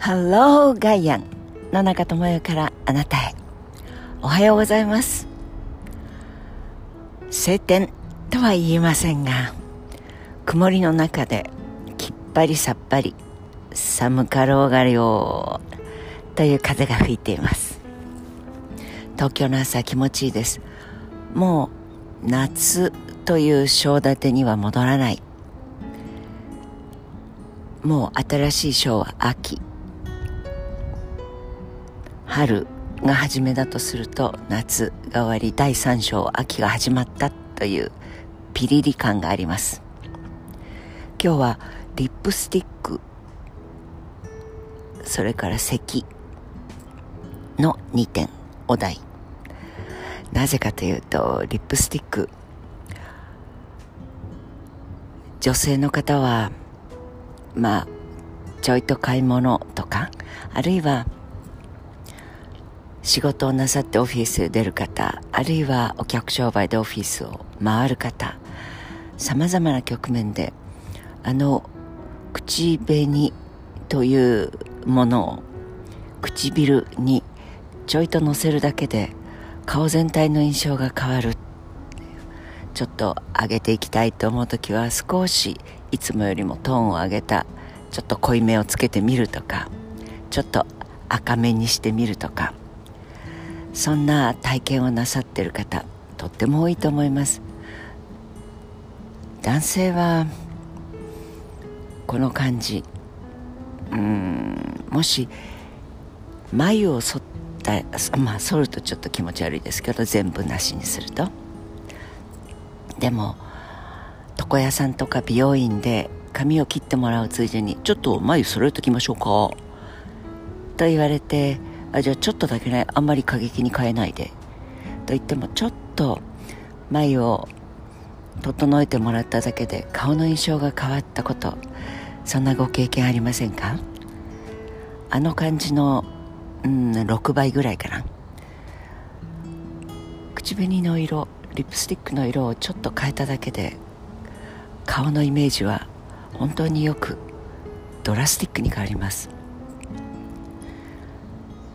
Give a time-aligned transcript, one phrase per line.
[0.00, 1.24] ハローガイアン
[1.74, 3.34] 野中智代からあなたへ。
[4.22, 5.28] おはようございます。
[7.30, 7.90] 晴天
[8.30, 9.52] とは言いませんが
[10.46, 11.50] 曇りの中で
[11.98, 13.14] きっぱりさっぱり
[13.74, 15.60] 寒かろうがよ
[16.34, 17.78] という風が吹いています。
[19.16, 20.62] 東京の朝気持ちいいです。
[21.34, 21.68] も
[22.24, 22.90] う夏
[23.26, 25.22] という章立てには戻らない。
[27.82, 29.60] もう新しい章は秋。
[32.40, 32.66] 春
[33.02, 37.92] が初めだとすると夏が終わり第3章秋が始まったという
[38.54, 39.82] ピリリ感があります。
[41.22, 41.60] 今日は
[41.96, 42.98] リップスティック
[45.04, 46.06] それから咳
[47.58, 48.30] の2点
[48.68, 48.98] お題。
[50.32, 52.30] なぜかというとリップスティック
[55.42, 56.52] 女性の方は
[57.54, 57.88] まあ
[58.62, 60.10] ちょいと買い物とか
[60.54, 61.04] あるいは
[63.02, 68.36] 仕事をなさってオフィスへ出る方あるいはお客商売でオフィスを回る方
[69.16, 70.52] さまざまな局面で
[71.22, 71.68] あの
[72.32, 73.32] 口紅
[73.88, 74.52] という
[74.86, 75.42] ものを
[76.22, 77.22] 唇に
[77.86, 79.10] ちょいとのせるだけで
[79.66, 81.36] 顔全体の印象が変わる。
[82.74, 87.46] ちょっと上げていきたいと思う時は少しいつもよりもトーンを上げた
[87.90, 89.68] ちょっと濃いめをつけてみるとか
[90.30, 90.66] ちょっと
[91.08, 92.54] 赤めにしてみるとか
[93.72, 95.84] そんな体験をなさってる方
[96.16, 97.40] とっても多いと思います。
[99.42, 100.26] 男性は
[102.06, 102.84] この感じ。
[103.90, 105.28] うんもし
[106.52, 107.22] 眉を剃っ
[107.62, 107.82] た
[108.18, 111.28] まあ剃るとちょっと気持ち悪いですけど全部なしにすると。
[112.98, 113.36] でも
[114.38, 119.24] 床屋さんとか美容院で髪を切ってもらうついでにちょっと眉揃えときましょうか。
[120.76, 121.58] と言われて
[121.92, 124.32] あじゃあちょっとだけねあんまり過激に変えないで。
[125.06, 126.20] と言ってもちょっと
[126.90, 127.48] 眉を
[128.42, 131.58] 整えてもらっただけで顔の印象が変わったこと
[132.24, 133.76] そんなご経験ありませんか？
[135.10, 136.04] あの感じの、
[136.62, 138.04] うん、6倍ぐらいかな。
[140.34, 143.76] 口紅の色リップスティックの色をちょっと変えただけで
[144.86, 145.88] 顔のイメージは
[146.34, 147.18] 本当によく
[148.04, 149.28] ドラスティックに変わります。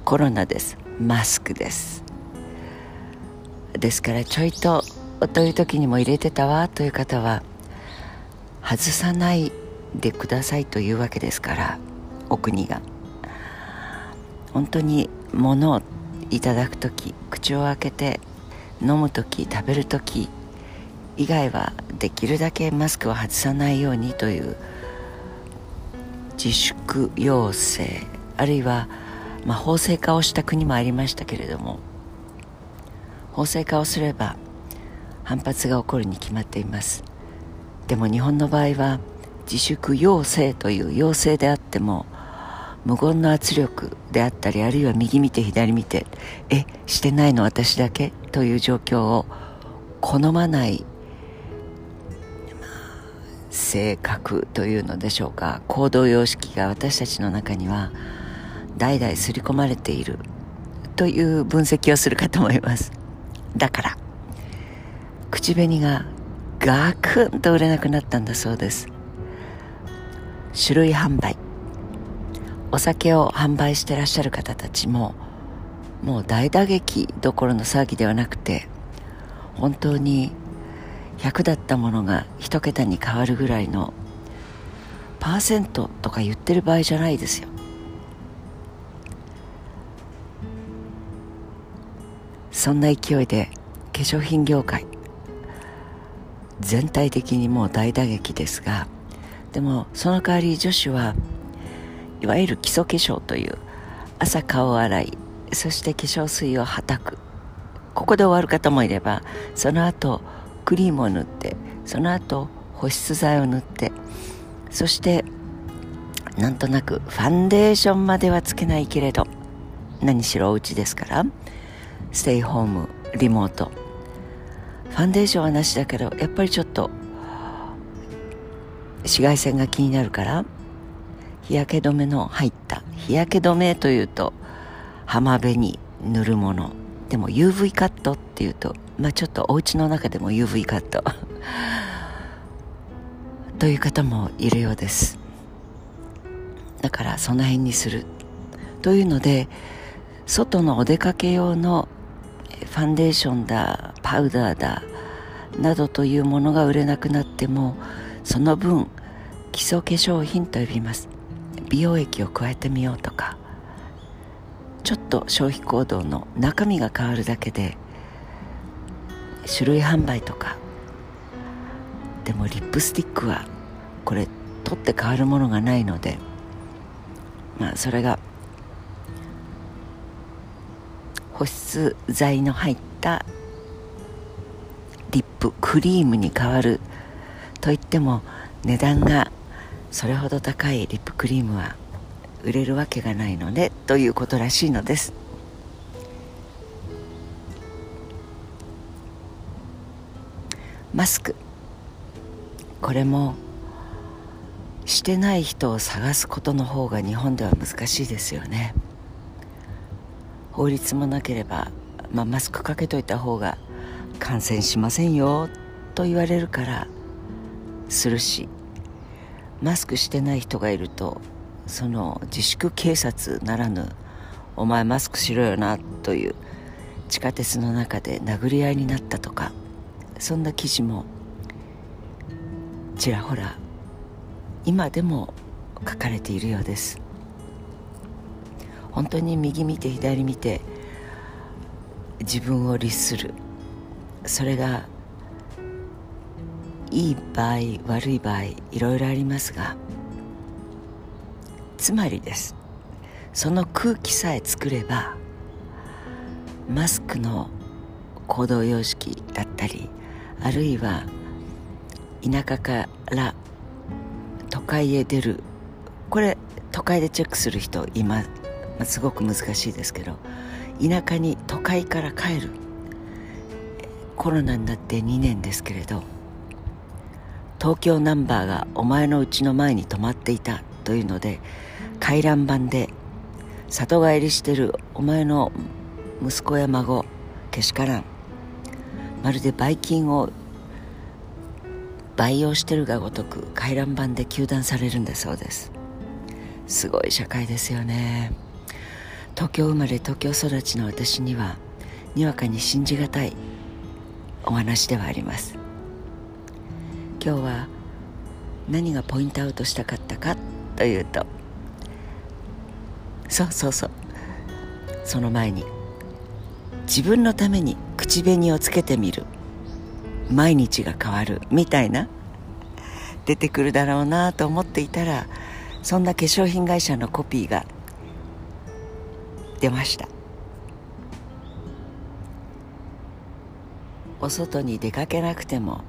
[0.05, 0.77] コロナです。
[1.01, 2.03] マスクです。
[3.73, 4.83] ですからちょいと
[5.33, 7.41] という時にも入れてたわという方は
[8.61, 9.51] 外さない
[9.95, 11.79] でくださいというわけですから
[12.29, 12.81] お国が。
[14.53, 15.81] 本当に物を
[16.29, 18.19] いただく時口を開けて
[18.81, 20.29] 飲む時食べる時
[21.17, 24.55] 以外はできるだけマスクを外さないようにという
[26.37, 28.05] 自粛要請
[28.37, 28.87] あるいは
[29.45, 31.79] まあ、法制化をした国もありましたけれども
[33.31, 34.35] 法制化をすれば
[35.23, 37.03] 反発が起こるに決まっています。
[37.88, 39.00] でも日本の場合は
[39.45, 42.07] 自粛要請という要請であっても
[42.85, 46.05] 無言の圧力であったりあるいは右見て左見て
[46.50, 48.11] えしてないの私だけ？
[48.31, 49.25] という状況を
[50.01, 50.84] 好まない
[53.50, 55.61] 性格というのでしょうか。
[55.67, 57.91] 行動様式が私たちの中には
[58.77, 60.19] 代々刷り込まれている
[60.95, 62.91] という分析をするかと思います。
[63.55, 63.97] だから
[65.31, 66.05] 口紅が
[66.59, 68.87] ガクンと売れなくなったんだそうです。
[70.53, 71.37] 種類販売。
[72.71, 75.15] お酒を販売してらっしゃる方たちも
[76.03, 78.67] もう大打撃どころの騒ぎではなくて
[79.53, 80.31] 本当に
[81.19, 83.93] 100だったものが1桁に変わるぐらいの
[85.19, 87.47] パーセントとか言ってる場合じゃないですよ。
[92.65, 93.51] そんな勢いで
[93.93, 94.87] 化粧品業界
[96.61, 98.87] 全体的にもう大打撃ですが
[99.51, 101.13] でもその代わり女子は
[102.22, 103.59] いわゆる基礎化粧という
[104.17, 105.17] 朝顔を洗い
[105.53, 107.19] そして化粧水をはたく
[107.93, 109.22] ここで終わる方もいれば
[109.53, 110.22] その後
[110.66, 111.55] クリームを塗って
[111.85, 113.91] その後保湿剤を塗って
[114.72, 115.23] そして
[116.35, 119.28] なんとなくファンデーションまではつけないけれど
[120.01, 121.25] 何しろお家ですから
[122.16, 122.88] ステイホーム
[123.20, 123.73] リモート
[124.90, 126.90] ファンデーションはなしだけどやっぱりちょっと
[129.00, 130.46] 紫外線が気になるから
[131.41, 134.32] 日焼け止めの入った日焼け止めというと
[135.06, 136.72] 浜辺に塗るもの。
[137.09, 141.03] でも UV カットっていうとまあちょっとお家の中でも UV カット。
[143.59, 145.20] という方もいるようです。
[146.82, 148.06] だからその辺にする。
[148.82, 149.50] というので
[150.26, 151.90] 外のお出かけ用の
[152.61, 154.84] ファンデーションだパウダーだ
[155.59, 157.75] などというものが売れなくなっても
[158.23, 158.87] その分
[159.52, 161.07] 基礎化粧品と呼びます。
[161.69, 163.37] 美容液を加えてみようとか。
[164.84, 167.75] ちょっと消費行動の中身が変わるだけで
[169.47, 170.57] 種類販売とか。
[172.23, 173.46] でもリップスティックは
[174.03, 174.28] これ
[174.63, 176.17] 取って変わるものがないので
[177.59, 178.19] まあそれが
[181.35, 183.26] 保湿剤の入った
[185.11, 186.79] リップクリームに変わる
[187.59, 188.22] といっても
[188.64, 189.32] 値段が
[189.91, 191.76] それほど高いリップクリームは
[192.43, 195.14] 売れるわけがないのでということらしいのです。
[200.93, 201.35] マスク。
[202.81, 203.35] これも
[204.85, 208.73] してない人を探すことの方が日本では難しいですよね。
[210.55, 211.69] 法律もなければ、
[212.13, 213.57] まあ、マスクかけといた方が
[214.19, 215.49] 感染しませんよ
[215.96, 216.87] と言われるから
[217.90, 218.47] するし
[219.61, 221.19] マスクしてない人がいると
[221.67, 223.90] その自粛警察ならぬ
[224.55, 226.35] お前マスクしろよなという
[227.09, 229.52] 地下鉄の中で殴り合いになったとか
[230.19, 231.03] そんな記事も
[232.97, 233.57] ちらほら
[234.63, 235.34] 今でも
[235.85, 237.04] 書かれているようです。
[238.95, 240.61] 本当に右見て左見て
[242.21, 243.33] 自分を律する。
[244.25, 244.87] それが
[246.89, 247.57] いい場合
[247.87, 249.75] 悪い場合いろいろありますが
[251.77, 252.55] つまりです。
[253.33, 255.15] その空気さえ作れば
[256.74, 257.50] マスクの
[258.27, 259.89] 行動様式だったり
[260.41, 261.03] あるいは
[262.24, 263.36] 田舎から
[264.50, 265.43] 都会へ出る。
[266.09, 266.38] これ
[266.71, 268.24] 都会でチェックする人今、ま、
[268.83, 270.17] すごく難しいですけど
[270.81, 272.50] 田舎に都会から帰る。
[274.15, 276.01] コロナになって2年ですけれど
[277.60, 281.39] 東京ナンバーがお前の家の前に止まっていたというので
[282.00, 282.89] 回覧板で
[283.69, 285.51] 里帰りしてるお前の
[286.25, 287.05] 息子や孫
[287.51, 288.03] けしからん。
[289.24, 290.29] まるでばい菌を
[292.15, 295.71] 培養してるがごとく回覧板で糾弾されるんだそうです。
[296.67, 298.44] すごい社会ですよね。
[299.36, 301.58] 東京生まれ東京育ちの私には
[302.15, 303.36] にわかに信じがたい
[304.46, 305.58] お話ではあります。
[307.22, 307.67] 今日は
[308.70, 310.38] 何がポイントアウトしたかったか
[310.77, 311.25] というと
[313.27, 313.91] そうそうそう。
[315.03, 315.65] その前に
[316.84, 319.24] 自分のために口紅をつけてみる。
[320.31, 321.41] 毎日が変わる。
[321.51, 322.08] みたいな
[323.25, 325.27] 出てくるだろうなと思っていたら
[325.84, 327.65] そんな化粧品会社のコピーが
[329.65, 330.08] 出ました。
[334.22, 335.84] お外に出かけなくても、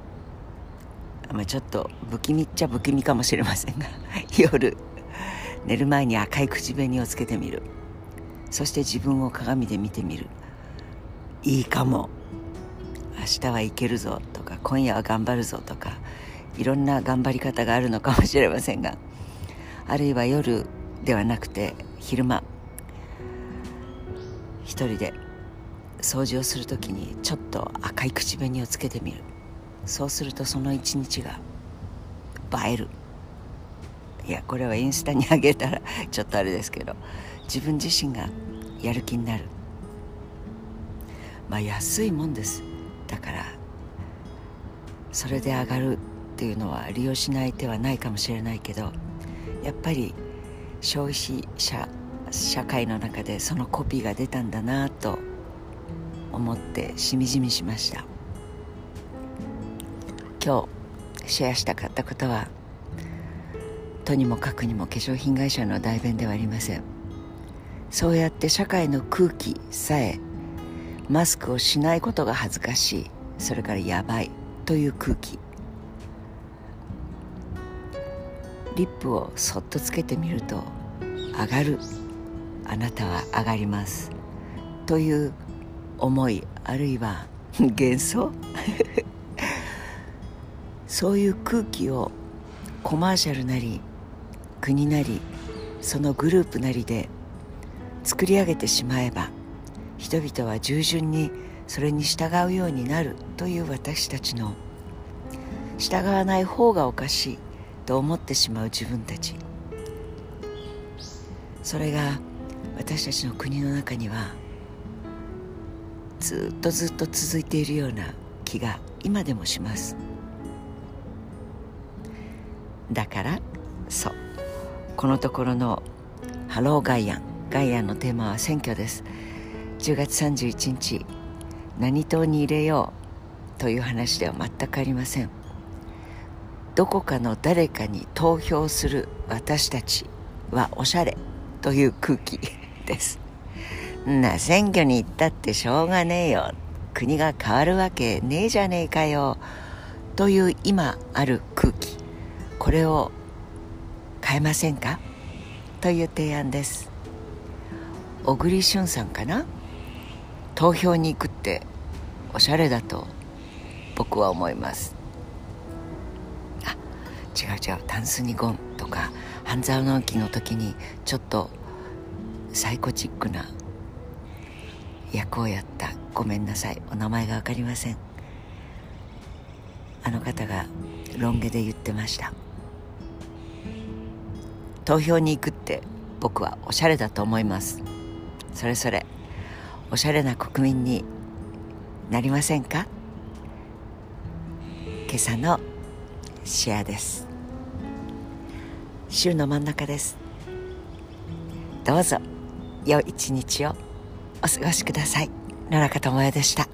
[1.30, 3.86] ま、ちょっと不気味っちゃ不気味かもしれませんが
[4.38, 4.76] 夜
[5.66, 7.62] 寝る前に赤い口紅をつけてみる。
[8.50, 10.26] そして自分を鏡で見てみる。
[11.42, 12.08] いいかも。
[13.18, 15.98] 明日はいけるぞとか今夜は頑張るぞとか
[16.56, 18.96] いろんな頑張り方があるのかもしれませんが
[19.88, 20.66] あるいは夜
[21.02, 22.44] ではなくて昼間
[24.66, 25.14] 一人で
[26.02, 29.22] 掃除をする時にちょっと赤い口紅をつけてみる。
[29.86, 31.38] そうするとその一日が
[32.66, 32.88] 映える。
[34.26, 35.80] いやこれはインスタにあげたら
[36.10, 36.96] ちょっとあれですけど
[37.44, 38.28] 自分自身が
[38.82, 39.44] やる気になる。
[41.48, 42.62] まあ安いもんです。
[43.06, 43.44] だから
[45.12, 45.98] それで上がるっ
[46.36, 48.92] ていうのは利用しない手はないかもしれないけど
[49.62, 50.12] やっぱり
[50.80, 51.88] 消費者
[52.30, 55.18] 社会の中でそのコピーが出たんだなと
[56.32, 58.04] 思ってしみじみしました。
[60.44, 60.68] 今
[61.24, 62.48] 日シェアしたかったことは
[64.04, 66.82] とにもかくにも化粧品会社の代弁ではありません。
[67.90, 70.20] そうやって社会の空気さえ
[71.08, 74.30] マスクをしないことが恥ずかしいそれからやばい
[74.64, 75.38] という空気。
[78.76, 80.62] リップをそっとつけてみると
[81.40, 81.78] 上がる。
[82.68, 84.10] あなたは上がります。
[84.86, 85.32] という
[85.98, 87.26] 思いあるいは
[87.58, 88.32] 幻想？
[90.86, 92.10] そういう空気を
[92.82, 93.80] コマーシャルなり
[94.60, 95.20] 国なり
[95.80, 97.08] そのグループなりで
[98.04, 99.30] 作り上げてしまえば
[99.98, 101.30] 人々は従順に
[101.66, 104.54] それに従うようになるという私たちの
[105.78, 107.38] 従わない方がおかしい
[107.84, 109.34] と思ってしまう自分たち。
[111.62, 112.20] それが
[112.76, 114.34] 私たちの国の中には
[116.20, 119.96] ずっとずっと続いているような気が今でもします。
[122.90, 123.40] だから
[123.88, 124.14] そう。
[124.96, 125.82] このところの
[126.48, 129.04] 「ハローガイアン」ガイアンのテーマは選挙です。
[129.78, 131.06] 10月31日
[131.78, 132.92] 何党に入れよ
[133.56, 135.30] うという話では全くありません。
[136.74, 140.06] どこかの誰かに投票する私たち
[140.50, 141.16] はおしゃれ。
[141.66, 142.38] という空気
[142.86, 143.18] です。
[144.06, 146.52] な選挙に行ったってしょうがねえよ。
[146.94, 149.36] 国が変わるわけねえじゃねえかよ。
[150.14, 151.96] という今ある空気。
[152.60, 153.10] これを
[154.22, 155.00] 変えませんか？
[155.80, 156.88] という提案です。
[158.24, 159.44] 小栗旬さんかな？
[160.54, 161.62] 投票に行くって
[162.32, 163.08] おしゃれだと
[163.96, 164.94] 僕は思います。
[166.64, 166.76] あ
[167.36, 167.82] 違う違う。
[167.88, 169.10] タンスにゴンとか
[169.46, 170.74] 半沢直樹の時に
[171.04, 171.50] ちょっと
[172.52, 173.46] サイコチックな
[175.12, 175.92] 役をやった。
[176.12, 176.82] ごめんなさい。
[176.90, 177.96] お名前が分かりません。
[180.02, 180.66] あの方が
[181.18, 182.32] ロン毛で言ってました。
[184.84, 185.82] 投票に行くって
[186.20, 187.82] 僕はおしゃれだと思います。
[188.52, 189.06] それそれ
[189.90, 191.04] おしゃれな国民に
[192.10, 192.86] なりませんか？
[195.06, 195.60] 今朝の
[196.44, 197.25] シェアです。
[199.16, 200.18] 週の真ん中です。
[201.84, 202.18] どうぞ
[202.84, 203.74] 良い一日を
[204.44, 205.30] お過ごしください。
[205.70, 206.68] 野中智也でした。